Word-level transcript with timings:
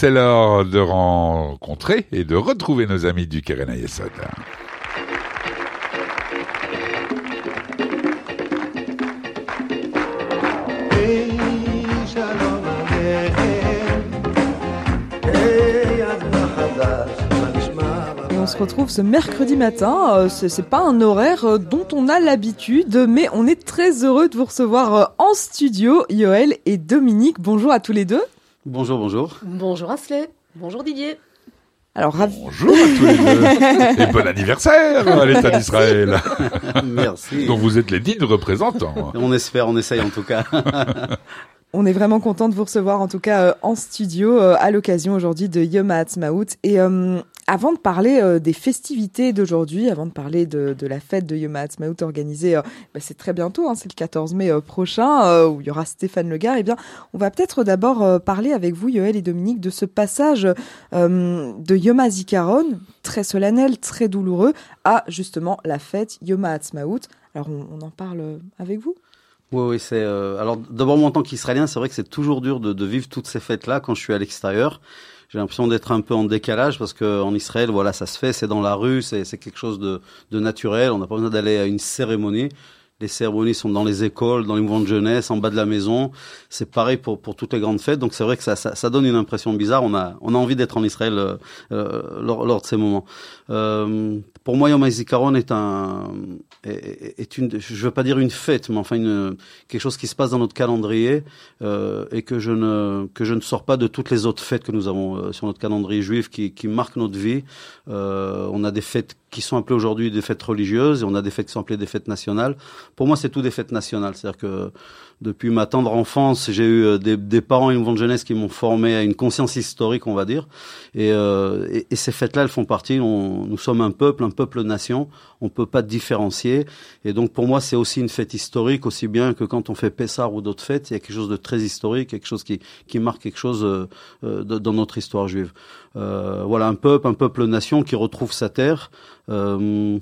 c'est 0.00 0.12
l'heure 0.12 0.64
de 0.64 0.78
rencontrer 0.78 2.06
et 2.12 2.22
de 2.22 2.36
retrouver 2.36 2.86
nos 2.86 3.04
amis 3.04 3.26
du 3.26 3.42
Keren 3.42 3.68
Ayesod. 3.68 4.12
on 18.30 18.46
se 18.46 18.56
retrouve 18.56 18.88
ce 18.88 19.02
mercredi 19.02 19.56
matin. 19.56 20.10
Euh, 20.12 20.28
c'est 20.28 20.62
pas 20.62 20.78
un 20.78 21.00
horaire 21.00 21.44
euh, 21.44 21.58
dont 21.58 21.88
on 21.92 22.08
a 22.08 22.20
l'habitude, 22.20 23.06
mais 23.08 23.28
on 23.32 23.48
est 23.48 23.64
très 23.64 24.04
heureux 24.04 24.28
de 24.28 24.36
vous 24.36 24.44
recevoir 24.44 24.94
euh, 24.94 25.04
en 25.18 25.34
studio, 25.34 26.04
Yoël 26.08 26.54
et 26.66 26.76
Dominique. 26.76 27.40
Bonjour 27.40 27.72
à 27.72 27.80
tous 27.80 27.92
les 27.92 28.04
deux. 28.04 28.22
Bonjour, 28.68 28.98
bonjour. 28.98 29.38
Bonjour 29.44 29.90
Asley. 29.90 30.28
Bonjour 30.54 30.84
Didier. 30.84 31.18
Alors, 31.94 32.14
Bonjour 32.14 32.76
à 32.76 32.98
tous 32.98 33.06
les 33.06 33.16
deux. 33.16 34.02
Et 34.02 34.06
bon 34.12 34.26
anniversaire 34.26 35.08
à 35.08 35.24
l'État 35.24 35.50
d'Israël. 35.50 36.20
Merci. 36.84 37.46
Donc 37.46 37.60
vous 37.60 37.78
êtes 37.78 37.90
les 37.90 37.98
dignes 37.98 38.24
représentants. 38.24 39.12
On 39.14 39.32
espère, 39.32 39.68
on 39.68 39.76
essaye 39.78 40.02
en 40.02 40.10
tout 40.10 40.22
cas. 40.22 40.44
On 41.72 41.84
est 41.84 41.92
vraiment 41.92 42.18
content 42.20 42.48
de 42.48 42.54
vous 42.54 42.64
recevoir 42.64 43.00
en 43.00 43.08
tout 43.08 43.20
cas 43.20 43.56
en 43.60 43.74
studio 43.74 44.38
à 44.38 44.70
l'occasion 44.70 45.14
aujourd'hui 45.14 45.48
de 45.48 45.62
Yom 45.62 45.90
HaAtzmaut. 45.90 46.44
Et 46.62 46.78
avant 47.48 47.72
de 47.72 47.78
parler 47.78 48.20
euh, 48.22 48.38
des 48.38 48.52
festivités 48.52 49.32
d'aujourd'hui, 49.32 49.88
avant 49.88 50.04
de 50.04 50.12
parler 50.12 50.44
de, 50.44 50.76
la 50.82 51.00
fête 51.00 51.26
de 51.26 51.34
Yom 51.34 51.56
HaAtzmaut 51.56 52.02
organisée, 52.02 52.54
euh, 52.54 52.62
bah, 52.92 53.00
c'est 53.00 53.16
très 53.16 53.32
bientôt, 53.32 53.68
hein, 53.68 53.74
c'est 53.74 53.90
le 53.90 53.96
14 53.96 54.34
mai 54.34 54.50
euh, 54.50 54.60
prochain, 54.60 55.46
où 55.46 55.62
il 55.62 55.66
y 55.66 55.70
aura 55.70 55.86
Stéphane 55.86 56.28
Legard, 56.28 56.56
eh 56.58 56.62
bien, 56.62 56.76
on 57.14 57.18
va 57.18 57.30
peut-être 57.30 57.64
d'abord 57.64 58.20
parler 58.20 58.52
avec 58.52 58.74
vous, 58.74 58.90
Yoël 58.90 59.16
et 59.16 59.22
Dominique, 59.22 59.60
de 59.60 59.70
ce 59.70 59.86
passage 59.86 60.46
de 60.92 61.76
Yom 61.76 62.00
HaZikaron, 62.00 62.78
très 63.02 63.24
solennel, 63.24 63.78
très 63.78 64.08
douloureux, 64.08 64.52
à 64.84 65.04
justement 65.08 65.58
la 65.64 65.78
fête 65.78 66.18
Yom 66.20 66.44
HaAtzmaut. 66.44 67.00
Alors, 67.34 67.48
on, 67.48 67.80
en 67.80 67.90
parle 67.90 68.40
avec 68.58 68.78
vous? 68.78 68.94
Oui, 69.52 69.62
oui, 69.62 69.78
c'est. 69.78 70.02
alors, 70.02 70.58
d'abord, 70.58 70.98
moi, 70.98 71.08
en 71.08 71.12
tant 71.12 71.22
qu'Israélien, 71.22 71.66
c'est 71.66 71.78
vrai 71.78 71.88
que 71.88 71.94
c'est 71.94 72.08
toujours 72.08 72.42
dur 72.42 72.60
de, 72.60 72.84
vivre 72.84 73.08
toutes 73.08 73.26
ces 73.26 73.40
fêtes-là 73.40 73.80
quand 73.80 73.94
je 73.94 74.02
suis 74.02 74.12
à 74.12 74.18
l'extérieur 74.18 74.80
j'ai 75.28 75.38
l'impression 75.38 75.68
d'être 75.68 75.92
un 75.92 76.00
peu 76.00 76.14
en 76.14 76.24
décalage 76.24 76.78
parce 76.78 76.94
que 76.94 77.20
en 77.20 77.34
Israël, 77.34 77.70
voilà, 77.70 77.92
ça 77.92 78.06
se 78.06 78.18
fait, 78.18 78.32
c'est 78.32 78.46
dans 78.46 78.62
la 78.62 78.74
rue, 78.74 79.02
c'est 79.02 79.24
quelque 79.38 79.58
chose 79.58 79.78
de, 79.78 80.00
de 80.30 80.40
naturel. 80.40 80.90
On 80.90 80.98
n'a 80.98 81.06
pas 81.06 81.16
besoin 81.16 81.30
d'aller 81.30 81.58
à 81.58 81.66
une 81.66 81.78
cérémonie. 81.78 82.48
Les 83.00 83.08
cérémonies 83.08 83.54
sont 83.54 83.68
dans 83.68 83.84
les 83.84 84.02
écoles, 84.02 84.44
dans 84.46 84.56
les 84.56 84.60
mouvements 84.60 84.80
de 84.80 84.86
jeunesse, 84.86 85.30
en 85.30 85.36
bas 85.36 85.50
de 85.50 85.56
la 85.56 85.66
maison. 85.66 86.10
C'est 86.48 86.68
pareil 86.68 86.96
pour, 86.96 87.20
pour 87.20 87.36
toutes 87.36 87.52
les 87.52 87.60
grandes 87.60 87.80
fêtes. 87.80 88.00
Donc 88.00 88.12
c'est 88.12 88.24
vrai 88.24 88.36
que 88.36 88.42
ça, 88.42 88.56
ça, 88.56 88.74
ça, 88.74 88.90
donne 88.90 89.04
une 89.04 89.14
impression 89.14 89.52
bizarre. 89.52 89.84
On 89.84 89.94
a, 89.94 90.16
on 90.20 90.34
a 90.34 90.38
envie 90.38 90.56
d'être 90.56 90.76
en 90.76 90.82
Israël 90.82 91.16
euh, 91.16 91.36
euh 91.70 92.20
lors, 92.20 92.44
lors, 92.44 92.60
de 92.60 92.66
ces 92.66 92.76
moments. 92.76 93.04
Euh, 93.50 94.18
pour 94.48 94.56
moi, 94.56 94.70
Yom 94.70 94.82
HaZikaron 94.82 95.34
est 95.34 95.52
un, 95.52 96.10
est, 96.64 97.36
une, 97.36 97.60
je 97.60 97.84
veux 97.84 97.90
pas 97.90 98.02
dire 98.02 98.18
une 98.18 98.30
fête, 98.30 98.70
mais 98.70 98.78
enfin 98.78 98.96
quelque 99.68 99.82
chose 99.82 99.98
qui 99.98 100.06
se 100.06 100.14
passe 100.14 100.30
dans 100.30 100.38
notre 100.38 100.54
calendrier 100.54 101.22
euh, 101.60 102.06
et 102.12 102.22
que 102.22 102.38
je 102.38 102.52
ne, 102.52 103.08
que 103.12 103.26
je 103.26 103.34
ne 103.34 103.42
sors 103.42 103.64
pas 103.64 103.76
de 103.76 103.86
toutes 103.86 104.08
les 104.08 104.24
autres 104.24 104.42
fêtes 104.42 104.64
que 104.64 104.72
nous 104.72 104.88
avons 104.88 105.16
euh, 105.16 105.32
sur 105.32 105.46
notre 105.46 105.58
calendrier 105.58 106.00
juif 106.00 106.30
qui, 106.30 106.52
qui 106.52 106.66
marquent 106.66 106.96
notre 106.96 107.18
vie. 107.18 107.44
Euh, 107.90 108.48
on 108.50 108.64
a 108.64 108.70
des 108.70 108.80
fêtes 108.80 109.18
qui 109.30 109.40
sont 109.40 109.56
appelées 109.56 109.76
aujourd'hui 109.76 110.10
des 110.10 110.22
fêtes 110.22 110.42
religieuses 110.42 111.02
et 111.02 111.04
on 111.04 111.14
a 111.14 111.22
des 111.22 111.30
fêtes 111.30 111.46
qui 111.46 111.52
sont 111.52 111.60
appelées 111.60 111.76
des 111.76 111.86
fêtes 111.86 112.08
nationales. 112.08 112.56
Pour 112.96 113.06
moi, 113.06 113.16
c'est 113.16 113.28
tout 113.28 113.42
des 113.42 113.50
fêtes 113.50 113.72
nationales. 113.72 114.14
C'est-à-dire 114.14 114.38
que 114.38 114.70
depuis 115.20 115.50
ma 115.50 115.66
tendre 115.66 115.92
enfance, 115.92 116.50
j'ai 116.50 116.64
eu 116.64 116.84
euh, 116.84 116.98
des, 116.98 117.16
des, 117.16 117.40
parents 117.40 117.70
et 117.72 117.74
une 117.74 117.84
de 117.84 117.98
jeunesse 117.98 118.22
qui 118.22 118.34
m'ont 118.34 118.48
formé 118.48 118.94
à 118.94 119.02
une 119.02 119.16
conscience 119.16 119.56
historique, 119.56 120.06
on 120.06 120.14
va 120.14 120.24
dire. 120.24 120.46
Et, 120.94 121.12
euh, 121.12 121.66
et, 121.90 121.96
ces 121.96 122.12
fêtes-là, 122.12 122.42
elles 122.42 122.48
font 122.48 122.64
partie. 122.64 122.98
Nous 122.98 123.58
sommes 123.58 123.80
un 123.80 123.90
peuple, 123.90 124.22
un 124.22 124.30
peuple-nation. 124.30 125.08
On 125.40 125.48
peut 125.48 125.66
pas 125.66 125.82
différencier. 125.82 126.66
Et 127.04 127.12
donc, 127.12 127.32
pour 127.32 127.48
moi, 127.48 127.60
c'est 127.60 127.76
aussi 127.76 128.00
une 128.00 128.08
fête 128.08 128.32
historique, 128.32 128.86
aussi 128.86 129.08
bien 129.08 129.34
que 129.34 129.44
quand 129.44 129.70
on 129.70 129.74
fait 129.74 129.90
Pessar 129.90 130.32
ou 130.32 130.40
d'autres 130.40 130.62
fêtes. 130.62 130.90
Il 130.90 130.92
y 130.92 130.96
a 130.96 131.00
quelque 131.00 131.14
chose 131.14 131.28
de 131.28 131.36
très 131.36 131.58
historique, 131.58 132.10
quelque 132.10 132.26
chose 132.26 132.44
qui, 132.44 132.60
qui 132.86 133.00
marque 133.00 133.22
quelque 133.22 133.38
chose 133.38 133.64
euh, 133.64 133.88
euh 134.22 134.44
dans 134.44 134.72
notre 134.72 134.98
histoire 134.98 135.26
juive. 135.28 135.52
Euh, 135.96 136.44
voilà, 136.44 136.68
un 136.68 136.74
peuple, 136.74 137.08
un 137.08 137.14
peuple-nation 137.14 137.82
qui 137.82 137.96
retrouve 137.96 138.32
sa 138.32 138.48
terre. 138.48 138.90
Euh, 139.28 139.98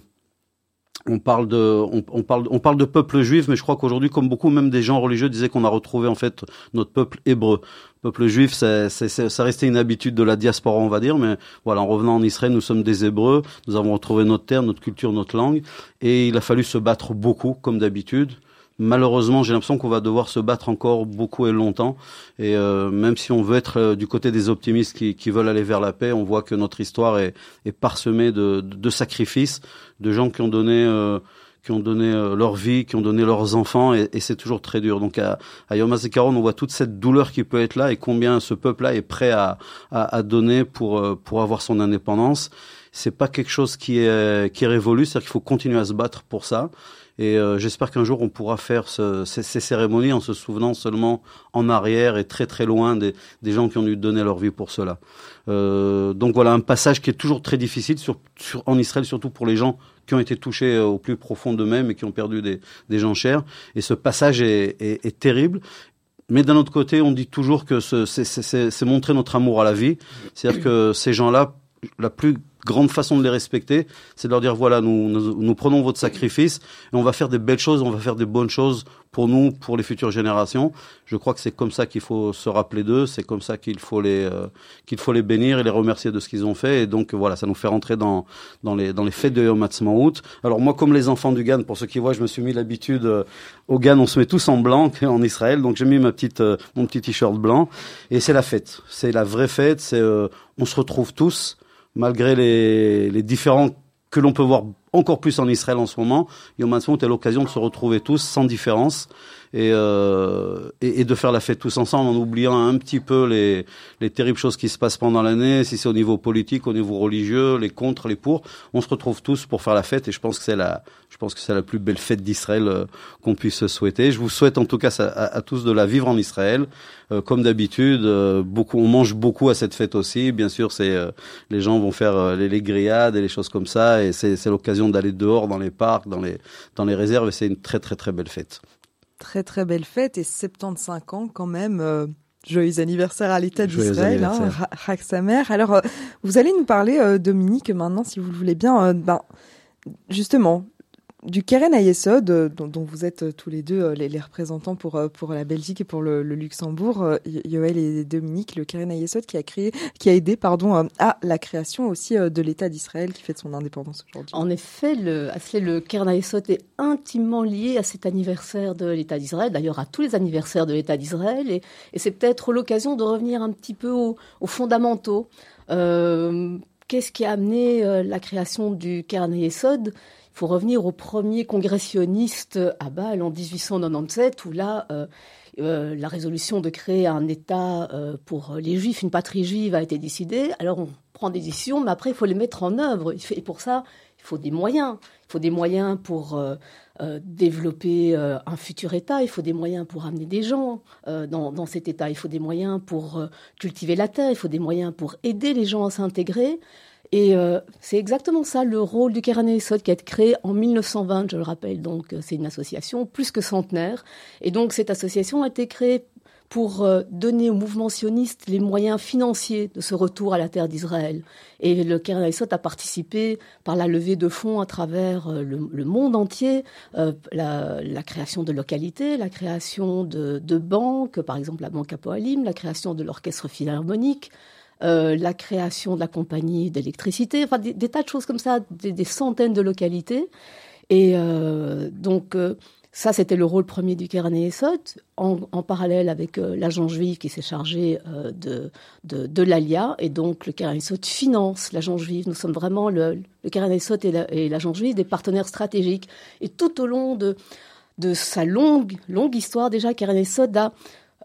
on 1.09 1.19
parle 1.19 1.47
de, 1.47 1.57
on, 1.57 2.23
parle, 2.23 2.49
on 2.51 2.59
parle 2.59 2.77
de 2.77 2.85
peuple 2.85 3.23
juif, 3.23 3.47
mais 3.49 3.57
je 3.57 3.63
crois 3.63 3.77
qu'aujourd'hui, 3.77 4.11
comme 4.11 4.29
beaucoup, 4.29 4.51
même 4.51 4.71
des 4.71 4.83
gens 4.83 5.01
religieux 5.01 5.29
disaient 5.29 5.49
qu'on 5.49 5.65
a 5.65 5.69
retrouvé 5.69 6.09
en 6.09 6.15
fait 6.15 6.45
notre 6.75 6.91
peuple 6.91 7.21
hébreu. 7.27 7.61
peuple 8.03 8.27
juif, 8.27 8.53
ça 8.53 9.45
restait 9.45 9.69
une 9.69 9.77
habitude 9.77 10.15
de 10.15 10.23
la 10.23 10.37
diaspora, 10.37 10.79
on 10.79 10.89
va 10.89 11.01
dire, 11.01 11.17
mais 11.17 11.37
voilà, 11.65 11.83
en 11.83 11.87
revenant 11.87 12.17
en 12.17 12.23
Israël, 12.23 12.53
nous 12.53 12.61
sommes 12.61 12.83
des 12.83 13.05
Hébreux, 13.05 13.43
nous 13.69 13.77
avons 13.77 13.93
retrouvé 13.93 14.25
notre 14.25 14.47
terre, 14.47 14.63
notre 14.63 14.81
culture, 14.81 15.13
notre 15.13 15.37
langue, 15.37 15.63
et 16.01 16.29
il 16.29 16.37
a 16.37 16.41
fallu 16.41 16.65
se 16.65 16.79
battre 16.79 17.15
beaucoup, 17.15 17.55
comme 17.55 17.79
d'habitude 17.79 18.33
malheureusement, 18.79 19.43
j'ai 19.43 19.53
l'impression 19.53 19.79
qu'on 19.79 19.89
va 19.89 20.01
devoir 20.01 20.29
se 20.29 20.41
battre 20.41 20.69
encore 20.69 21.07
beaucoup 21.07 21.47
et 21.47 21.53
longtemps. 21.53 21.97
Et 22.39 22.57
euh, 22.57 22.91
même 22.91 23.17
si 23.17 23.33
on 23.33 23.43
veut 23.43 23.57
être 23.57 23.79
euh, 23.79 23.95
du 23.97 24.07
côté 24.07 24.31
des 24.31 24.49
optimistes 24.49 24.97
qui, 24.97 25.15
qui, 25.15 25.31
veulent 25.31 25.49
aller 25.49 25.63
vers 25.63 25.81
la 25.81 25.93
paix, 25.93 26.13
on 26.13 26.25
voit 26.25 26.43
que 26.43 26.55
notre 26.55 26.81
histoire 26.81 27.19
est, 27.19 27.35
est 27.65 27.73
parsemée 27.73 28.33
de, 28.33 28.61
de, 28.61 28.91
sacrifices, 28.91 29.61
de 30.01 30.13
gens 30.13 30.31
qui 30.31 30.43
ont 30.43 30.49
donné, 30.49 30.85
euh, 30.85 31.19
qui 31.67 31.73
ont 31.73 31.81
donné 31.81 32.13
euh, 32.13 32.37
leur 32.37 32.55
vie, 32.55 32.85
qui 32.85 32.95
ont 32.95 33.01
donné 33.01 33.25
leurs 33.25 33.57
enfants, 33.57 33.93
et, 33.93 34.09
et 34.13 34.21
c'est 34.21 34.37
toujours 34.37 34.63
très 34.63 34.81
dur. 34.81 35.01
Donc 35.01 35.19
à, 35.19 35.39
à 35.69 35.77
on 35.77 36.41
voit 36.41 36.53
toute 36.53 36.71
cette 36.71 37.01
douleur 37.01 37.33
qui 37.33 37.43
peut 37.43 37.61
être 37.61 37.75
là 37.75 37.91
et 37.91 37.97
combien 37.97 38.39
ce 38.39 38.55
peuple-là 38.55 38.95
est 38.95 39.03
prêt 39.03 39.33
à, 39.33 39.59
à, 39.91 40.17
à, 40.17 40.23
donner 40.23 40.65
pour, 40.65 41.01
euh, 41.01 41.17
pour 41.17 41.43
avoir 41.43 41.63
son 41.63 41.81
indépendance. 41.81 42.51
C'est 42.97 43.11
pas 43.11 43.29
quelque 43.29 43.51
chose 43.51 43.77
qui 43.77 43.99
est, 43.99 44.55
qui 44.55 44.65
est 44.65 44.69
révolu, 44.69 45.05
c'est-à-dire 45.05 45.27
qu'il 45.27 45.33
faut 45.33 45.41
continuer 45.41 45.79
à 45.79 45.85
se 45.85 45.93
battre 45.93 46.23
pour 46.23 46.45
ça. 46.45 46.71
Et 47.19 47.39
euh, 47.39 47.59
j'espère 47.59 47.91
qu'un 47.91 48.05
jour 48.05 48.21
on 48.21 48.29
pourra 48.29 48.57
faire 48.57 48.89
ce, 48.89 49.25
ces, 49.25 49.43
cérémonies 49.43 50.13
en 50.13 50.21
se 50.21 50.35
souvenant 50.35 50.75
seulement 50.75 51.23
en 51.55 51.69
arrière 51.71 52.19
et 52.19 52.25
très 52.25 52.47
très 52.47 52.67
loin 52.67 52.95
des, 52.95 53.15
des 53.43 53.53
gens 53.53 53.69
qui 53.69 53.79
ont 53.79 53.83
dû 53.83 53.97
donner 53.97 54.23
leur 54.23 54.39
vie 54.39 54.51
pour 54.51 54.71
cela. 54.71 54.99
Euh, 55.49 56.13
donc 56.13 56.35
voilà 56.35 56.53
un 56.53 56.61
passage 56.61 57.01
qui 57.01 57.09
est 57.09 57.15
toujours 57.15 57.41
très 57.41 57.57
difficile 57.57 57.97
en 58.67 58.79
Israël, 58.79 59.07
surtout 59.07 59.31
pour 59.31 59.47
les 59.47 59.57
gens 59.57 59.79
qui 60.07 60.15
ont 60.15 60.19
été 60.19 60.37
touchés 60.37 60.77
euh, 60.77 60.85
au 60.85 60.99
plus 60.99 61.17
profond 61.17 61.55
d'eux-mêmes 61.55 61.91
et 61.91 61.95
qui 61.95 62.05
ont 62.05 62.13
perdu 62.13 62.43
des, 62.43 62.61
des 62.91 62.99
gens 62.99 63.15
chers. 63.15 63.45
Et 63.75 63.81
ce 63.81 63.95
passage 63.95 64.43
est 64.43 65.19
terrible. 65.19 65.61
Mais 66.29 66.43
d'un 66.43 66.57
autre 66.57 66.73
côté, 66.73 67.01
on 67.01 67.13
dit 67.13 67.29
toujours 67.29 67.65
que 67.65 67.79
c'est 67.81 68.85
montrer 68.85 69.15
notre 69.15 69.37
amour 69.37 69.61
à 69.61 69.65
la 69.65 69.73
vie. 69.73 69.97
C'est-à-dire 70.35 70.61
que 70.61 70.93
ces 70.93 71.13
gens-là, 71.13 71.55
la 72.01 72.11
plus 72.11 72.37
grande 72.67 72.91
façon 72.91 73.17
de 73.17 73.23
les 73.23 73.31
respecter, 73.31 73.87
c'est 74.17 74.29
de 74.29 74.33
leur 74.33 74.41
dire 74.43 74.55
voilà, 74.55 74.81
nous, 74.81 75.09
nous, 75.09 75.35
nous, 75.41 75.55
prenons 75.55 75.81
votre 75.83 75.99
sacrifice 75.99 76.59
et 76.93 76.97
on 76.97 77.03
va 77.03 77.13
faire 77.13 77.29
des 77.29 77.39
belles 77.39 77.61
choses, 77.61 77.81
on 77.81 77.91
va 77.91 77.99
faire 77.99 78.17
des 78.17 78.27
bonnes 78.27 78.51
choses 78.51 78.85
pour 79.13 79.29
nous, 79.29 79.53
pour 79.53 79.79
les 79.79 79.83
futures 79.83 80.11
générations. 80.11 80.73
Je 81.07 81.17
crois 81.17 81.33
que 81.33 81.41
c'est 81.41 81.55
comme 81.55 81.71
ça 81.71 81.87
qu'il 81.87 82.03
faut 82.03 82.35
se 82.35 82.51
rappeler 82.51 82.83
d'eux, 82.83 83.07
c'est 83.07 83.23
comme 83.23 83.41
ça 83.41 83.57
qu'il 83.57 83.79
faut 83.79 84.01
les 84.03 84.25
euh, 84.25 84.49
qu'il 84.85 84.99
faut 84.99 85.13
les 85.13 85.23
bénir 85.23 85.59
et 85.59 85.63
les 85.63 85.71
remercier 85.71 86.11
de 86.11 86.21
ce 86.21 86.29
qu'ils 86.29 86.45
ont 86.45 86.55
fait. 86.55 86.83
Et 86.83 86.87
donc 86.87 87.15
voilà, 87.15 87.37
ça 87.37 87.47
nous 87.47 87.55
fait 87.55 87.69
rentrer 87.69 87.97
dans 87.97 88.27
dans 88.65 88.75
les 88.75 88.93
dans 88.93 89.05
les 89.05 89.13
fêtes 89.13 89.33
de 89.33 89.45
Yom 89.45 89.63
Ha'atzmaut. 89.63 90.13
Alors 90.45 90.61
moi, 90.61 90.75
comme 90.75 90.93
les 90.93 91.09
enfants 91.09 91.33
du 91.33 91.45
Gan, 91.45 91.63
pour 91.63 91.79
ceux 91.79 91.87
qui 91.87 92.01
voient, 92.01 92.13
je 92.13 92.21
me 92.21 92.27
suis 92.27 92.43
mis 92.43 92.53
l'habitude 92.53 93.07
euh, 93.07 93.25
au 93.69 93.79
Gan, 93.79 93.99
on 93.99 94.07
se 94.07 94.19
met 94.19 94.27
tous 94.27 94.49
en 94.49 94.59
blanc 94.59 94.91
en 95.03 95.23
Israël, 95.23 95.63
donc 95.63 95.77
j'ai 95.77 95.87
mis 95.87 95.99
ma 95.99 96.13
petite 96.13 96.41
euh, 96.41 96.57
mon 96.75 96.85
petit 96.87 97.01
t-shirt 97.01 97.37
blanc 97.37 97.71
et 98.11 98.21
c'est 98.21 98.33
la 98.33 98.43
fête, 98.43 98.83
c'est 98.89 99.13
la 99.13 99.25
vraie 99.25 99.49
fête. 99.49 99.81
C'est 99.81 100.01
euh, 100.01 100.29
on 100.59 100.67
se 100.67 100.77
retrouve 100.77 101.13
tous 101.15 101.57
malgré 101.97 102.37
les, 102.37 103.11
les 103.11 103.23
différents 103.23 103.71
que 104.11 104.21
l'on 104.21 104.33
peut 104.33 104.43
voir 104.43 104.63
encore 104.93 105.21
plus 105.21 105.39
en 105.41 105.49
Israël 105.49 105.79
en 105.79 105.87
ce 105.87 105.99
moment, 105.99 106.29
Yom 106.59 106.73
Ha'atzmaut 106.73 106.97
est 106.97 107.07
l'occasion 107.09 107.43
de 107.45 107.49
se 107.49 107.59
retrouver 107.59 108.01
tous 108.01 108.23
sans 108.23 108.45
différence 108.45 109.09
et, 109.53 109.71
euh, 109.73 110.71
et, 110.81 111.01
et, 111.01 111.05
de 111.05 111.15
faire 111.15 111.33
la 111.33 111.41
fête 111.41 111.59
tous 111.59 111.77
ensemble 111.77 112.11
en 112.11 112.15
oubliant 112.15 112.57
un 112.57 112.77
petit 112.79 113.01
peu 113.01 113.27
les, 113.27 113.67
les 114.01 114.11
terribles 114.11 114.39
choses 114.39 114.57
qui 114.57 114.69
se 114.69 114.79
passent 114.79 114.97
pendant 114.97 115.23
l'année, 115.23 115.65
si 115.65 115.77
c'est 115.77 115.89
au 115.89 115.93
niveau 115.93 116.19
politique, 116.19 116.67
au 116.67 116.73
niveau 116.73 116.99
religieux, 116.99 117.57
les 117.59 117.71
contre, 117.71 118.09
les 118.09 118.17
pour. 118.17 118.43
On 118.73 118.81
se 118.81 118.89
retrouve 118.89 119.23
tous 119.23 119.45
pour 119.47 119.61
faire 119.61 119.75
la 119.75 119.83
fête 119.83 120.09
et 120.09 120.13
je 120.13 120.21
pense 120.21 120.39
que 120.39 120.45
c'est 120.45 120.57
la, 120.57 120.83
je 121.09 121.17
pense 121.17 121.35
que 121.35 121.41
c'est 121.41 121.55
la 121.55 121.63
plus 121.63 121.79
belle 121.79 121.99
fête 121.99 122.23
d'Israël 122.23 122.69
euh, 122.69 122.85
qu'on 123.23 123.35
puisse 123.35 123.67
souhaiter. 123.67 124.13
Je 124.13 124.19
vous 124.19 124.29
souhaite 124.29 124.59
en 124.59 124.65
tout 124.65 124.79
cas 124.79 124.91
à, 124.99 125.41
tous 125.43 125.65
de 125.65 125.73
la 125.73 125.87
vivre 125.87 126.09
en 126.09 126.17
Israël. 126.17 126.67
Euh, 127.13 127.23
comme 127.23 127.43
d'habitude, 127.43 128.05
euh, 128.05 128.43
beaucoup, 128.43 128.79
on 128.79 128.89
mange 128.89 129.15
beaucoup 129.15 129.49
à 129.49 129.55
cette 129.55 129.75
fête 129.75 129.95
aussi. 129.95 130.33
Bien 130.33 130.49
sûr, 130.49 130.73
c'est 130.73 130.97
les 131.51 131.61
gens 131.61 131.79
vont 131.79 131.93
faire 131.93 132.37
les, 132.37 132.49
les, 132.49 132.63
grillades 132.63 133.17
et 133.17 133.21
les 133.21 133.29
choses 133.29 133.49
comme 133.49 133.67
ça 133.67 134.03
et 134.03 134.13
c'est 134.13 134.47
l'occasion 134.47 134.89
d'aller 134.89 135.13
dehors 135.13 135.49
dans 135.49 135.59
les 135.59 135.71
parcs, 135.71 136.09
dans 136.09 136.21
les, 136.21 136.39
dans 136.75 136.85
les 136.85 136.95
réserves 136.95 137.29
et 137.29 137.33
c'est 137.33 137.47
une 137.47 137.61
très 137.61 137.79
très 137.79 137.97
très 137.97 138.13
belle 138.13 138.29
fête 138.29 138.61
très 139.19 139.43
très 139.43 139.65
belle 139.65 139.87
fête 139.87 140.19
et 140.19 140.25
75 140.25 141.03
ans 141.13 141.29
quand 141.29 141.47
même. 141.47 142.15
Joyeux 142.47 142.79
anniversaire 142.79 143.33
à 143.33 143.41
l'État 143.41 143.67
d'Israël, 143.67 144.23
hein. 144.23 145.45
Alors, 145.49 145.75
euh, 145.75 145.81
vous 146.23 146.39
allez 146.39 146.53
nous 146.57 146.65
parler, 146.65 146.99
euh, 147.01 147.19
Dominique, 147.19 147.71
maintenant, 147.71 148.05
si 148.05 148.21
vous 148.21 148.31
le 148.31 148.37
voulez 148.37 148.55
bien, 148.55 148.81
euh, 148.85 148.93
ben, 148.93 149.21
justement, 150.11 150.65
du 151.27 151.43
Keren 151.43 151.75
Ayesod, 151.75 152.31
euh, 152.31 152.49
dont, 152.49 152.83
vous 152.83 153.05
êtes 153.05 153.23
euh, 153.23 153.33
tous 153.33 153.51
les 153.51 153.63
deux 153.63 153.93
les, 153.93 154.09
les, 154.09 154.21
représentants 154.21 154.77
pour, 154.77 155.01
pour 155.13 155.33
la 155.33 155.45
Belgique 155.45 155.81
et 155.81 155.85
pour 155.85 156.03
le, 156.03 156.23
Luxembourg, 156.23 157.19
Yoël 157.25 157.77
et 157.77 158.05
Dominique, 158.05 158.57
le 158.57 158.65
Keren 158.65 158.91
Ayesod 158.91 159.27
qui 159.27 159.37
a 159.37 159.43
créé, 159.43 159.73
qui 159.99 160.09
a 160.09 160.15
aidé, 160.15 160.37
pardon, 160.37 160.89
à 160.99 161.19
la 161.23 161.39
création 161.39 161.89
aussi 161.89 162.15
de 162.15 162.43
l'État 162.43 162.69
d'Israël 162.69 163.13
qui 163.13 163.23
fête 163.23 163.39
son 163.39 163.55
indépendance 163.55 164.05
aujourd'hui. 164.09 164.35
En 164.35 164.49
effet, 164.51 164.95
le, 164.95 165.31
le 165.55 165.81
Keren 165.81 166.09
Ayesod 166.09 166.49
est 166.51 166.65
intimement 166.79 167.43
lié 167.43 167.79
à 167.79 167.83
cet 167.83 168.07
anniversaire 168.07 168.75
de 168.75 168.87
l'État 168.87 169.19
d'Israël, 169.19 169.53
d'ailleurs 169.53 169.79
à 169.79 169.87
tous 169.87 170.03
les 170.03 170.15
anniversaires 170.15 170.67
de 170.67 170.75
l'État 170.75 170.97
d'Israël, 170.97 171.51
et, 171.51 171.63
c'est 171.97 172.11
peut-être 172.11 172.53
l'occasion 172.53 172.95
de 172.95 173.03
revenir 173.03 173.43
un 173.43 173.51
petit 173.51 173.75
peu 173.75 173.91
aux, 173.91 174.17
aux 174.41 174.47
fondamentaux. 174.47 175.29
Euh, 175.71 176.59
Qu'est-ce 176.89 177.11
qui 177.11 177.25
a 177.25 177.33
amené 177.33 177.85
euh, 177.85 178.05
la 178.05 178.21
création 178.21 178.71
du 178.71 179.03
Carnet 179.03 179.39
Yesod 179.39 179.93
faut 180.37 180.47
revenir 180.47 180.85
au 180.85 180.93
premier 180.93 181.47
congressionniste 181.47 182.59
à 182.79 182.91
Bâle 182.91 183.23
en 183.23 183.31
1897, 183.31 184.45
où 184.45 184.53
là, 184.53 184.87
euh, 184.91 185.07
euh, 185.59 185.95
la 185.95 186.09
résolution 186.09 186.61
de 186.61 186.69
créer 186.69 187.07
un 187.07 187.27
État 187.27 187.89
euh, 187.95 188.19
pour 188.27 188.57
les 188.57 188.77
Juifs, 188.77 189.01
une 189.01 189.11
patrie 189.11 189.45
juive, 189.45 189.75
a 189.75 189.81
été 189.81 189.97
décidée. 189.97 190.51
Alors 190.59 190.79
on 190.79 190.89
prend 191.15 191.31
des 191.31 191.41
décisions, 191.41 191.81
mais 191.81 191.91
après 191.91 192.11
il 192.11 192.15
faut 192.15 192.27
les 192.27 192.35
mettre 192.35 192.65
en 192.65 192.79
œuvre. 192.79 193.15
Et 193.31 193.41
pour 193.41 193.63
ça, 193.63 193.85
il 194.19 194.25
faut 194.25 194.37
des 194.37 194.51
moyens. 194.51 194.99
Il 195.27 195.33
faut 195.33 195.39
des 195.39 195.51
moyens 195.51 195.99
pour 196.03 196.39
développer 197.23 198.15
un 198.15 198.57
futur 198.57 198.93
État. 198.93 199.23
Il 199.23 199.29
faut 199.29 199.43
des 199.43 199.55
moyens 199.55 199.87
pour 199.87 200.05
amener 200.05 200.27
des 200.27 200.43
gens 200.43 200.83
dans, 201.07 201.51
dans, 201.51 201.67
cet 201.67 201.89
État. 201.89 202.11
Il 202.11 202.17
faut 202.17 202.29
des 202.29 202.39
moyens 202.39 202.81
pour 202.85 203.27
cultiver 203.59 203.97
la 203.97 204.09
terre. 204.09 204.31
Il 204.31 204.37
faut 204.37 204.49
des 204.49 204.59
moyens 204.59 204.93
pour 204.95 205.17
aider 205.23 205.55
les 205.55 205.65
gens 205.65 205.87
à 205.87 205.91
s'intégrer. 205.91 206.61
Et 207.13 207.37
euh, 207.37 207.61
c'est 207.81 207.99
exactement 207.99 208.45
ça 208.45 208.65
le 208.65 208.81
rôle 208.81 209.13
du 209.13 209.23
Keren 209.23 209.61
Sod 209.61 209.83
qui 209.83 209.91
a 209.91 209.95
été 209.95 210.05
créé 210.05 210.35
en 210.43 210.53
1920, 210.53 211.31
je 211.31 211.37
le 211.37 211.43
rappelle. 211.43 211.81
Donc 211.83 212.15
c'est 212.21 212.35
une 212.35 212.47
association 212.47 213.07
plus 213.07 213.31
que 213.31 213.41
centenaire. 213.41 214.05
Et 214.41 214.51
donc 214.51 214.73
cette 214.73 214.91
association 214.91 215.43
a 215.43 215.49
été 215.49 215.67
créée 215.67 216.07
pour 216.49 216.83
euh, 216.83 217.03
donner 217.11 217.51
au 217.51 217.55
mouvement 217.55 217.89
sioniste 217.89 218.49
les 218.49 218.61
moyens 218.61 219.01
financiers 219.01 219.69
de 219.75 219.81
ce 219.81 219.95
retour 219.95 220.35
à 220.35 220.39
la 220.39 220.49
terre 220.49 220.69
d'Israël. 220.69 221.23
Et 221.61 221.83
le 221.83 221.99
Keren 221.99 222.31
Sod 222.31 222.53
a 222.53 222.59
participé 222.59 223.39
par 223.65 223.77
la 223.77 223.87
levée 223.87 224.17
de 224.17 224.29
fonds 224.29 224.61
à 224.61 224.67
travers 224.67 225.29
euh, 225.29 225.43
le, 225.43 225.69
le 225.71 225.85
monde 225.85 226.15
entier, 226.15 226.65
euh, 226.97 227.13
la, 227.33 227.83
la, 227.83 228.03
création 228.03 228.43
de 228.43 228.53
localités, 228.53 229.17
la 229.17 229.29
création 229.29 230.05
de, 230.05 230.39
de 230.39 230.59
banques, 230.59 231.21
par 231.21 231.37
exemple 231.37 231.63
la 231.63 231.71
Banque 231.71 231.93
Apoalim, 231.93 232.45
la 232.45 232.53
création 232.53 232.95
de 232.95 233.03
l'orchestre 233.03 233.49
philharmonique, 233.49 234.31
euh, 234.83 235.17
la 235.17 235.33
création 235.33 235.95
de 235.95 236.01
la 236.01 236.07
compagnie 236.07 236.71
d'électricité, 236.71 237.45
enfin 237.45 237.59
des, 237.59 237.89
tas 237.89 238.03
de 238.03 238.09
choses 238.09 238.27
comme 238.27 238.39
ça, 238.39 238.61
des, 238.71 239.05
centaines 239.05 239.55
de 239.55 239.63
localités. 239.63 240.29
Et 240.91 241.13
euh, 241.15 241.89
donc 241.91 242.35
euh, 242.35 242.55
ça, 242.93 243.13
c'était 243.13 243.37
le 243.37 243.45
rôle 243.45 243.65
premier 243.65 243.97
du 243.97 244.07
Keren 244.07 244.35
Esot, 244.35 245.01
en, 245.17 245.41
en, 245.53 245.63
parallèle 245.63 246.09
avec 246.09 246.39
euh, 246.39 246.57
l'agent 246.57 246.89
juif 246.89 247.19
qui 247.19 247.29
s'est 247.29 247.43
chargé 247.43 247.99
de, 248.35 248.71
de, 249.05 249.43
l'ALIA. 249.43 249.97
Et 249.99 250.09
donc, 250.11 250.47
le 250.47 250.53
Keren 250.53 250.77
Esot 250.77 250.97
finance 251.03 251.73
l'agent 251.73 251.97
juif. 251.99 252.27
Nous 252.27 252.35
sommes 252.35 252.53
vraiment, 252.53 252.91
le, 252.91 253.23
le 253.45 253.51
Keren 253.51 253.73
Esot 253.73 253.97
et 254.03 254.49
l'agent 254.49 254.75
juif, 254.75 254.95
des 254.95 255.05
partenaires 255.05 255.49
stratégiques. 255.49 256.09
Et 256.41 256.49
tout 256.49 256.81
au 256.81 256.87
long 256.87 257.17
de, 257.17 257.37
de 257.99 258.15
sa 258.15 258.45
longue, 258.45 258.97
longue 259.09 259.35
histoire, 259.35 259.71
déjà, 259.71 259.95
Keren 259.95 260.17
Esot 260.17 260.55
a 260.55 260.73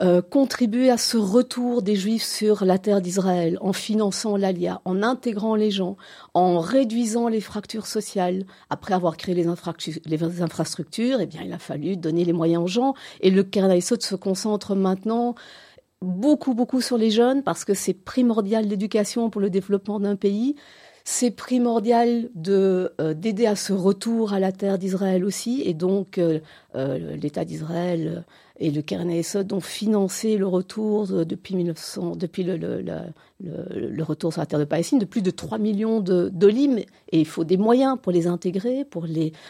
euh, 0.02 0.22
contribuer 0.22 0.90
à 0.90 0.98
ce 0.98 1.18
retour 1.18 1.82
des 1.82 1.96
Juifs 1.96 2.24
sur 2.24 2.64
la 2.66 2.80
terre 2.80 3.02
d'Israël 3.02 3.58
en 3.62 3.74
finançant 3.74 4.38
l'ALIA, 4.38 4.82
en 4.86 5.04
intégrant 5.04 5.54
les 5.54 5.70
gens, 5.70 5.98
en 6.34 6.60
réduisant 6.60 7.28
les 7.28 7.42
fractures 7.42 7.86
sociales. 7.86 8.46
Après 8.70 8.94
avoir 8.94 9.18
créé 9.18 9.36
les, 9.36 9.48
infrastructures, 9.48 11.20
eh 11.20 11.26
bien, 11.28 11.42
il 11.44 11.54
a 11.54 11.60
fallu 11.60 11.98
donner 11.98 12.24
les 12.24 12.34
moyens 12.34 12.64
aux 12.64 12.68
gens. 12.68 12.94
Et 13.20 13.30
le 13.30 13.44
Kernaïsot 13.44 14.00
se 14.00 14.16
concentre 14.16 14.76
maintenant 14.76 15.36
beaucoup, 16.02 16.54
beaucoup 16.54 16.82
sur 16.82 16.98
les 16.98 17.12
jeunes 17.12 17.44
parce 17.44 17.66
que 17.66 17.74
c'est 17.74 17.94
primordial 17.94 18.68
l'éducation 18.68 19.30
pour 19.30 19.42
le 19.42 19.50
développement 19.50 20.00
d'un 20.00 20.16
pays. 20.16 20.56
C'est 21.04 21.32
primordial 21.32 22.30
euh, 22.48 23.14
d'aider 23.14 23.46
à 23.46 23.56
ce 23.56 23.74
retour 23.74 24.34
à 24.34 24.40
la 24.40 24.52
terre 24.52 24.78
d'Israël 24.78 25.26
aussi, 25.26 25.64
et 25.66 25.74
donc 25.74 26.18
euh, 26.18 26.40
euh, 26.76 27.16
l'État 27.16 27.44
d'Israël 27.44 28.24
et 28.60 28.70
le 28.70 28.84
Kernesod 28.84 29.52
ont 29.54 29.62
financé 29.62 30.38
le 30.38 30.46
retour 30.46 31.08
de, 31.08 31.24
depuis 31.24 31.56
1900, 31.56 32.16
depuis 32.16 32.44
le, 32.44 34.04
retour 34.04 34.32
sur 34.32 34.42
la 34.42 34.46
terre 34.46 34.60
de 34.60 34.66
Palestine 34.66 35.00
de 35.00 35.06
plus 35.06 35.24
de 35.24 35.32
3 35.32 35.58
millions 35.58 36.00
d'olim, 36.00 36.78
et 36.78 37.20
il 37.20 37.26
faut 37.26 37.44
des 37.44 37.58
moyens 37.58 37.98
pour 38.00 38.12
les 38.12 38.28
intégrer, 38.28 38.86
pour 38.86 39.08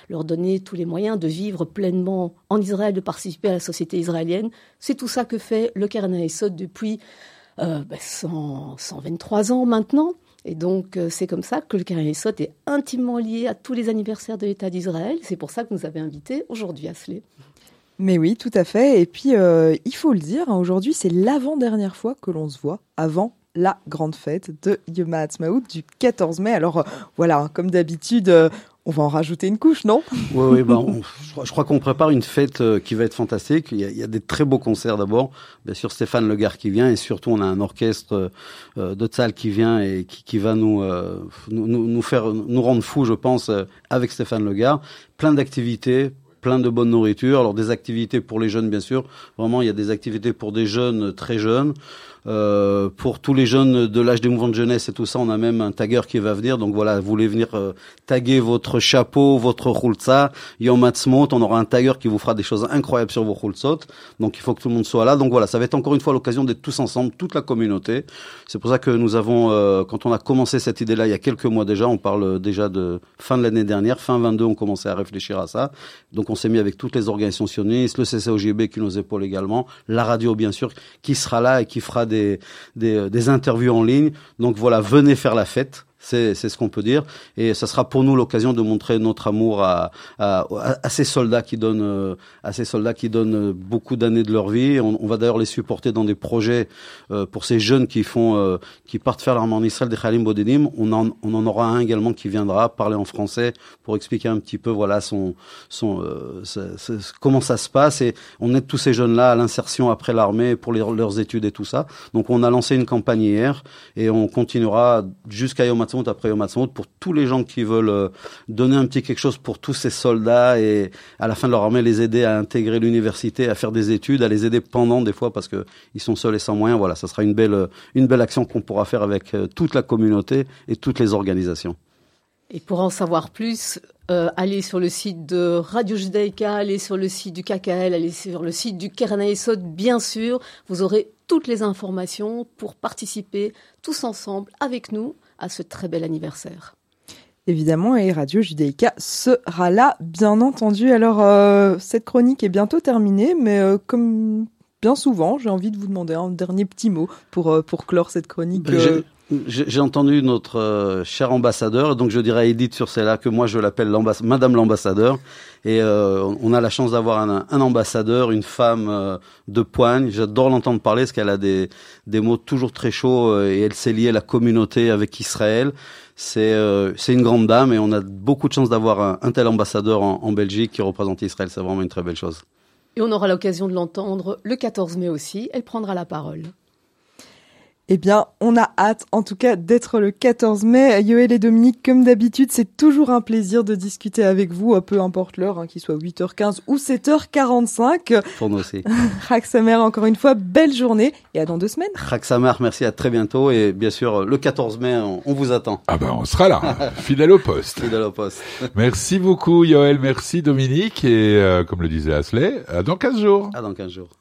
leur 0.09 0.23
donner 0.23 0.61
tous 0.61 0.77
les 0.77 0.85
moyens 0.85 1.19
de 1.19 1.27
vivre 1.27 1.65
pleinement 1.65 2.33
en 2.49 2.61
Israël, 2.61 2.93
de 2.93 3.01
participer 3.01 3.49
à 3.49 3.53
la 3.53 3.59
société 3.59 3.99
israélienne. 3.99 4.49
C'est 4.79 4.95
tout 4.95 5.09
ça 5.09 5.25
que 5.25 5.37
fait 5.37 5.73
le 5.75 5.89
Kernesod 5.89 6.55
depuis 6.55 6.99
euh, 7.59 7.83
ben 7.83 7.99
100, 7.99 8.77
123 8.77 9.51
ans 9.51 9.65
maintenant. 9.65 10.13
Et 10.45 10.55
donc, 10.55 10.97
euh, 10.97 11.09
c'est 11.09 11.27
comme 11.27 11.43
ça 11.43 11.61
que 11.61 11.77
le 11.77 11.83
Carré 11.83 12.13
Sot 12.13 12.31
est 12.39 12.51
intimement 12.65 13.19
lié 13.19 13.47
à 13.47 13.53
tous 13.53 13.73
les 13.73 13.89
anniversaires 13.89 14.37
de 14.37 14.47
l'État 14.47 14.69
d'Israël. 14.69 15.17
C'est 15.21 15.35
pour 15.35 15.51
ça 15.51 15.63
que 15.63 15.73
nous 15.73 15.85
avons 15.85 16.01
invité 16.01 16.45
aujourd'hui 16.49 16.87
à. 16.87 16.93
Mais 17.99 18.17
oui, 18.17 18.35
tout 18.35 18.51
à 18.55 18.63
fait. 18.63 18.99
Et 18.99 19.05
puis, 19.05 19.35
euh, 19.35 19.75
il 19.85 19.95
faut 19.95 20.13
le 20.13 20.19
dire, 20.19 20.49
hein, 20.49 20.57
aujourd'hui, 20.57 20.93
c'est 20.93 21.09
l'avant-dernière 21.09 21.95
fois 21.95 22.15
que 22.19 22.31
l'on 22.31 22.49
se 22.49 22.59
voit 22.59 22.79
avant 22.97 23.35
la 23.55 23.77
grande 23.87 24.15
fête 24.15 24.51
de 24.63 24.79
Yom 24.95 25.13
Ha'atzmaut 25.13 25.61
du 25.69 25.83
14 25.99 26.39
mai. 26.39 26.53
Alors, 26.53 26.77
euh, 26.77 26.83
voilà, 27.17 27.49
comme 27.53 27.69
d'habitude, 27.69 28.29
euh, 28.29 28.49
on 28.85 28.91
va 28.91 29.03
en 29.03 29.09
rajouter 29.09 29.47
une 29.47 29.57
couche, 29.57 29.83
non? 29.83 30.01
Oui, 30.33 30.63
bah, 30.63 30.79
je 31.43 31.51
crois 31.51 31.65
qu'on 31.65 31.79
prépare 31.79 32.09
une 32.09 32.23
fête 32.23 32.61
euh, 32.61 32.79
qui 32.79 32.95
va 32.95 33.03
être 33.03 33.13
fantastique. 33.13 33.67
Il 33.71 33.79
y, 33.79 34.03
a, 34.03 34.07
des 34.07 34.21
très 34.21 34.45
beaux 34.45 34.57
concerts 34.57 34.97
d'abord. 34.97 35.31
Bien 35.65 35.75
sûr, 35.75 35.91
Stéphane 35.91 36.27
Legard 36.27 36.57
qui 36.57 36.69
vient 36.69 36.89
et 36.89 36.95
surtout 36.95 37.29
on 37.31 37.41
a 37.41 37.45
un 37.45 37.59
orchestre 37.59 38.31
de 38.77 39.09
salle 39.11 39.33
qui 39.33 39.49
vient 39.49 39.81
et 39.81 40.05
qui, 40.05 40.39
va 40.39 40.55
nous, 40.55 40.83
nous, 41.49 41.67
nous 41.67 42.01
faire 42.01 42.33
nous 42.33 42.61
rendre 42.61 42.81
fous, 42.81 43.05
je 43.05 43.13
pense, 43.13 43.51
avec 43.91 44.11
Stéphane 44.11 44.43
Legard. 44.43 44.81
Plein 45.17 45.33
d'activités, 45.33 46.11
plein 46.41 46.59
de 46.59 46.69
bonne 46.69 46.89
nourriture. 46.89 47.39
Alors 47.39 47.53
des 47.53 47.69
activités 47.69 48.21
pour 48.21 48.39
les 48.39 48.49
jeunes, 48.49 48.69
bien 48.69 48.79
sûr. 48.79 49.05
Vraiment, 49.37 49.61
il 49.61 49.67
y 49.67 49.69
a 49.69 49.73
des 49.73 49.89
activités 49.89 50.33
pour 50.33 50.51
des 50.51 50.65
jeunes 50.65 51.13
très 51.13 51.37
jeunes. 51.37 51.73
Euh, 52.27 52.89
pour 52.95 53.19
tous 53.19 53.33
les 53.33 53.47
jeunes 53.47 53.87
de 53.87 54.01
l'âge 54.01 54.21
des 54.21 54.29
mouvements 54.29 54.49
de 54.49 54.53
jeunesse 54.53 54.89
et 54.89 54.93
tout 54.93 55.07
ça, 55.07 55.17
on 55.17 55.29
a 55.29 55.37
même 55.37 55.59
un 55.59 55.71
tagger 55.71 56.01
qui 56.07 56.19
va 56.19 56.33
venir. 56.33 56.57
Donc 56.57 56.75
voilà, 56.75 56.99
vous 56.99 57.07
voulez 57.07 57.27
venir 57.27 57.47
euh, 57.55 57.73
taguer 58.05 58.39
votre 58.39 58.79
chapeau, 58.79 59.37
votre 59.39 59.73
khultza, 59.73 60.31
Yom 60.59 60.83
Ha'atzmaut, 60.83 61.27
on 61.31 61.41
aura 61.41 61.59
un 61.59 61.65
tagger 61.65 61.93
qui 61.99 62.07
vous 62.07 62.19
fera 62.19 62.35
des 62.35 62.43
choses 62.43 62.67
incroyables 62.69 63.11
sur 63.11 63.23
vos 63.23 63.33
khultzot. 63.33 63.79
Donc 64.19 64.37
il 64.37 64.41
faut 64.41 64.53
que 64.53 64.61
tout 64.61 64.69
le 64.69 64.75
monde 64.75 64.85
soit 64.85 65.03
là. 65.03 65.15
Donc 65.15 65.31
voilà, 65.31 65.47
ça 65.47 65.57
va 65.57 65.65
être 65.65 65.73
encore 65.73 65.95
une 65.95 66.01
fois 66.01 66.13
l'occasion 66.13 66.43
d'être 66.43 66.61
tous 66.61 66.79
ensemble, 66.79 67.11
toute 67.17 67.33
la 67.33 67.41
communauté. 67.41 68.05
C'est 68.47 68.59
pour 68.59 68.69
ça 68.69 68.77
que 68.77 68.91
nous 68.91 69.15
avons, 69.15 69.49
euh, 69.51 69.83
quand 69.83 70.05
on 70.05 70.13
a 70.13 70.19
commencé 70.19 70.59
cette 70.59 70.81
idée-là 70.81 71.07
il 71.07 71.09
y 71.09 71.13
a 71.13 71.19
quelques 71.19 71.45
mois 71.45 71.65
déjà, 71.65 71.87
on 71.87 71.97
parle 71.97 72.39
déjà 72.39 72.69
de 72.69 72.99
fin 73.17 73.37
de 73.37 73.43
l'année 73.43 73.63
dernière, 73.63 73.99
fin 73.99 74.19
22, 74.19 74.45
on 74.45 74.55
commençait 74.55 74.89
à 74.89 74.95
réfléchir 74.95 75.39
à 75.39 75.47
ça. 75.47 75.71
Donc 76.13 76.29
on 76.31 76.35
s'est 76.35 76.47
mis 76.47 76.59
avec 76.59 76.77
toutes 76.77 76.95
les 76.95 77.09
organisations 77.09 77.45
sionistes, 77.45 77.97
le 77.97 78.05
CCOGB 78.05 78.69
qui 78.69 78.79
nous 78.79 78.97
épaule 78.97 79.25
également, 79.25 79.67
la 79.89 80.05
radio 80.05 80.33
bien 80.33 80.53
sûr, 80.53 80.71
qui 81.01 81.13
sera 81.13 81.41
là 81.41 81.61
et 81.61 81.65
qui 81.65 81.81
fera 81.81 82.05
des, 82.05 82.39
interviews 83.27 83.73
en 83.73 83.83
ligne. 83.83 84.11
Donc 84.39 84.55
voilà, 84.55 84.79
venez 84.79 85.15
faire 85.15 85.35
la 85.35 85.43
fête. 85.43 85.85
C'est 86.03 86.33
ce 86.33 86.57
qu'on 86.57 86.67
peut 86.69 86.81
dire. 86.81 87.03
Et 87.37 87.53
ça 87.53 87.67
sera 87.67 87.87
pour 87.87 88.03
nous 88.03 88.15
l'occasion 88.15 88.53
de 88.53 88.61
montrer 88.61 88.97
notre 88.97 89.27
amour 89.27 89.63
à, 89.63 89.91
à, 90.17 90.47
à, 90.81 90.89
ces 90.89 91.03
soldats 91.03 91.43
qui 91.43 91.57
donnent, 91.57 91.83
euh, 91.83 92.15
à 92.43 92.53
ces 92.53 92.65
soldats 92.65 92.95
qui 92.95 93.07
donnent 93.07 93.51
beaucoup 93.51 93.95
d'années 93.95 94.23
de 94.23 94.33
leur 94.33 94.49
vie. 94.49 94.79
On, 94.79 94.97
on 94.99 95.05
va 95.05 95.17
d'ailleurs 95.17 95.37
les 95.37 95.45
supporter 95.45 95.91
dans 95.91 96.03
des 96.03 96.15
projets 96.15 96.67
euh, 97.11 97.27
pour 97.27 97.45
ces 97.45 97.59
jeunes 97.59 97.85
qui 97.85 98.03
font, 98.03 98.35
euh, 98.35 98.57
qui 98.87 98.97
partent 98.97 99.21
faire 99.21 99.35
l'armée 99.35 99.53
en 99.53 99.63
Israël 99.63 99.89
des 99.89 99.95
Khalim 99.95 100.23
Bodedim. 100.23 100.69
On 100.75 100.91
en, 100.91 101.09
on 101.21 101.33
en 101.35 101.45
aura 101.45 101.67
un 101.67 101.79
également 101.79 102.13
qui 102.13 102.29
viendra 102.29 102.75
parler 102.75 102.95
en 102.95 103.05
français 103.05 103.53
pour 103.83 103.95
expliquer 103.95 104.27
un 104.27 104.39
petit 104.39 104.57
peu, 104.57 104.71
voilà, 104.71 105.01
son, 105.01 105.35
son, 105.69 106.01
euh, 106.01 106.41
comment 107.19 107.41
ça 107.41 107.57
se 107.57 107.69
passe. 107.69 108.01
Et 108.01 108.15
on 108.39 108.55
aide 108.55 108.65
tous 108.65 108.79
ces 108.79 108.93
jeunes-là 108.93 109.31
à 109.33 109.35
l'insertion 109.35 109.91
après 109.91 110.13
l'armée 110.13 110.55
pour 110.55 110.73
leurs 110.73 111.19
études 111.19 111.45
et 111.45 111.51
tout 111.51 111.65
ça. 111.65 111.85
Donc 112.15 112.29
on 112.29 112.41
a 112.41 112.49
lancé 112.49 112.75
une 112.75 112.85
campagne 112.85 113.21
hier 113.21 113.63
et 113.95 114.09
on 114.09 114.27
continuera 114.27 115.03
jusqu'à 115.29 115.65
Yom 115.65 115.81
après 116.07 116.29
Yom 116.29 116.45
pour 116.73 116.85
tous 116.99 117.13
les 117.13 117.27
gens 117.27 117.43
qui 117.43 117.63
veulent 117.63 117.89
euh, 117.89 118.09
donner 118.47 118.75
un 118.75 118.85
petit 118.85 119.01
quelque 119.01 119.19
chose 119.19 119.37
pour 119.37 119.59
tous 119.59 119.73
ces 119.73 119.89
soldats 119.89 120.59
et 120.59 120.91
à 121.19 121.27
la 121.27 121.35
fin 121.35 121.47
de 121.47 121.51
leur 121.51 121.63
armée 121.63 121.81
les 121.81 122.01
aider 122.01 122.23
à 122.23 122.37
intégrer 122.37 122.79
l'université, 122.79 123.49
à 123.49 123.55
faire 123.55 123.71
des 123.71 123.91
études, 123.91 124.23
à 124.23 124.27
les 124.27 124.45
aider 124.45 124.61
pendant 124.61 125.01
des 125.01 125.13
fois 125.13 125.31
parce 125.33 125.47
que 125.47 125.65
ils 125.93 126.01
sont 126.01 126.15
seuls 126.15 126.35
et 126.35 126.39
sans 126.39 126.55
moyens. 126.55 126.79
Voilà, 126.79 126.95
ça 126.95 127.07
sera 127.07 127.23
une 127.23 127.33
belle 127.33 127.67
une 127.95 128.07
belle 128.07 128.21
action 128.21 128.45
qu'on 128.45 128.61
pourra 128.61 128.85
faire 128.85 129.03
avec 129.03 129.33
euh, 129.33 129.47
toute 129.47 129.75
la 129.75 129.81
communauté 129.81 130.45
et 130.67 130.75
toutes 130.75 130.99
les 130.99 131.13
organisations. 131.13 131.75
Et 132.53 132.59
pour 132.59 132.81
en 132.81 132.89
savoir 132.89 133.29
plus, 133.29 133.79
euh, 134.11 134.29
allez 134.35 134.61
sur 134.61 134.81
le 134.81 134.89
site 134.89 135.25
de 135.25 135.55
Radio 135.55 135.95
Judaïka, 135.95 136.55
allez 136.55 136.79
sur 136.79 136.97
le 136.97 137.07
site 137.07 137.33
du 137.33 137.43
KKL, 137.43 137.93
allez 137.93 138.11
sur 138.11 138.43
le 138.43 138.51
site 138.51 138.77
du 138.77 138.91
Kernaïsod, 138.91 139.63
bien 139.63 140.01
sûr. 140.01 140.41
Vous 140.67 140.81
aurez 140.81 141.11
toutes 141.27 141.47
les 141.47 141.63
informations 141.63 142.45
pour 142.57 142.75
participer 142.75 143.53
tous 143.81 144.03
ensemble 144.03 144.51
avec 144.59 144.91
nous 144.91 145.15
à 145.41 145.49
ce 145.49 145.61
très 145.61 145.87
bel 145.89 146.03
anniversaire. 146.05 146.75
évidemment, 147.47 147.95
et 147.97 148.11
Radio 148.11 148.41
Judaïka 148.41 148.93
sera 148.97 149.69
là, 149.71 149.97
bien 149.99 150.39
entendu. 150.39 150.91
Alors, 150.91 151.19
euh, 151.21 151.75
cette 151.79 152.05
chronique 152.05 152.43
est 152.43 152.49
bientôt 152.49 152.79
terminée, 152.79 153.35
mais 153.35 153.59
euh, 153.59 153.77
comme 153.85 154.45
bien 154.81 154.95
souvent, 154.95 155.37
j'ai 155.37 155.49
envie 155.49 155.71
de 155.71 155.77
vous 155.77 155.87
demander 155.87 156.13
un 156.13 156.29
dernier 156.29 156.65
petit 156.65 156.89
mot 156.89 157.09
pour, 157.31 157.51
euh, 157.51 157.61
pour 157.61 157.85
clore 157.85 158.11
cette 158.11 158.27
chronique. 158.27 158.63
Ben, 158.63 159.03
J'ai 159.47 159.79
entendu 159.79 160.21
notre 160.21 160.59
euh, 160.59 161.03
cher 161.03 161.31
ambassadeur, 161.31 161.95
donc 161.95 162.09
je 162.11 162.19
dirais 162.19 162.41
à 162.41 162.45
Edith 162.45 162.73
sur 162.73 162.89
celle-là 162.89 163.17
que 163.17 163.29
moi 163.29 163.47
je 163.47 163.59
l'appelle 163.59 163.89
Madame 164.23 164.55
l'ambassadeur. 164.55 165.19
Et 165.63 165.79
euh, 165.81 166.23
on 166.41 166.53
a 166.53 166.61
la 166.61 166.69
chance 166.69 166.91
d'avoir 166.91 167.19
un, 167.19 167.61
ambassadeur, 167.61 168.31
une 168.31 168.41
femme 168.41 168.89
euh, 168.89 169.17
de 169.47 169.61
poigne. 169.61 170.09
J'adore 170.09 170.49
l'entendre 170.49 170.81
parler 170.81 171.03
parce 171.03 171.11
qu'elle 171.11 171.29
a 171.29 171.37
des, 171.37 171.69
mots 172.07 172.37
toujours 172.37 172.71
très 172.71 172.89
chauds 172.89 173.29
euh, 173.29 173.51
et 173.51 173.61
elle 173.61 173.73
s'est 173.73 173.93
liée 173.93 174.09
à 174.09 174.11
la 174.11 174.21
communauté 174.21 174.89
avec 174.89 175.19
Israël. 175.19 175.71
C'est 176.15 176.53
une 177.07 177.21
grande 177.23 177.47
dame 177.47 177.73
et 177.73 177.79
on 177.79 177.91
a 177.91 178.01
beaucoup 178.01 178.47
de 178.47 178.53
chance 178.53 178.69
d'avoir 178.69 179.19
un, 179.23 179.31
tel 179.31 179.47
ambassadeur 179.47 180.01
en 180.03 180.31
Belgique 180.31 180.71
qui 180.71 180.81
représente 180.81 181.21
Israël. 181.23 181.49
C'est 181.49 181.61
vraiment 181.61 181.81
une 181.81 181.89
très 181.89 182.03
belle 182.03 182.15
chose. 182.15 182.43
Et 182.95 183.01
on 183.01 183.11
aura 183.11 183.27
l'occasion 183.27 183.67
de 183.67 183.73
l'entendre 183.73 184.39
le 184.43 184.55
14 184.55 184.97
mai 184.97 185.09
aussi. 185.09 185.49
Elle 185.53 185.63
prendra 185.63 185.95
la 185.95 186.05
parole. 186.05 186.43
Eh 187.93 187.97
bien, 187.97 188.27
on 188.39 188.55
a 188.55 188.69
hâte, 188.77 189.05
en 189.11 189.21
tout 189.21 189.35
cas, 189.35 189.57
d'être 189.57 189.99
le 189.99 190.11
14 190.11 190.63
mai. 190.63 191.01
Yoël 191.01 191.33
et 191.33 191.39
Dominique, 191.39 191.83
comme 191.83 192.05
d'habitude, 192.05 192.49
c'est 192.49 192.77
toujours 192.77 193.09
un 193.09 193.19
plaisir 193.19 193.65
de 193.65 193.75
discuter 193.75 194.23
avec 194.23 194.53
vous, 194.53 194.75
euh, 194.75 194.79
peu 194.79 195.01
importe 195.01 195.35
l'heure, 195.35 195.59
hein, 195.59 195.67
qu'il 195.67 195.81
soit 195.81 195.97
8h15 195.97 196.61
ou 196.67 196.77
7h45. 196.77 198.21
Pour 198.37 198.49
nous 198.49 198.59
aussi. 198.59 198.81
Rak 199.27 199.45
Samer, 199.45 199.75
encore 199.75 200.05
une 200.05 200.15
fois, 200.15 200.35
belle 200.35 200.71
journée 200.71 201.11
et 201.33 201.41
à 201.41 201.45
dans 201.45 201.57
deux 201.57 201.67
semaines. 201.67 201.89
Chag 202.09 202.23
Samer, 202.23 202.53
merci, 202.61 202.85
à 202.85 202.93
très 202.93 203.09
bientôt. 203.09 203.51
Et 203.51 203.73
bien 203.73 203.89
sûr, 203.89 204.23
le 204.23 204.37
14 204.37 204.79
mai, 204.79 204.95
on, 204.95 205.21
on 205.25 205.33
vous 205.33 205.51
attend. 205.51 205.81
Ah 205.87 205.97
ben 205.97 206.15
on 206.17 206.23
sera 206.23 206.47
là, 206.47 206.61
fidèle 206.95 207.33
au 207.33 207.39
poste. 207.39 207.81
Fidèle 207.81 208.03
au 208.03 208.11
poste. 208.11 208.41
Merci 208.77 209.19
beaucoup 209.19 209.65
Yoël, 209.65 209.99
merci 210.01 210.41
Dominique 210.41 211.03
et 211.03 211.35
euh, 211.35 211.65
comme 211.65 211.81
le 211.81 211.89
disait 211.89 212.13
Asley, 212.13 212.63
à 212.69 212.83
dans 212.83 212.95
15 212.95 213.19
jours. 213.19 213.49
À 213.53 213.61
dans 213.61 213.73
15 213.73 213.91
jours. 213.91 214.07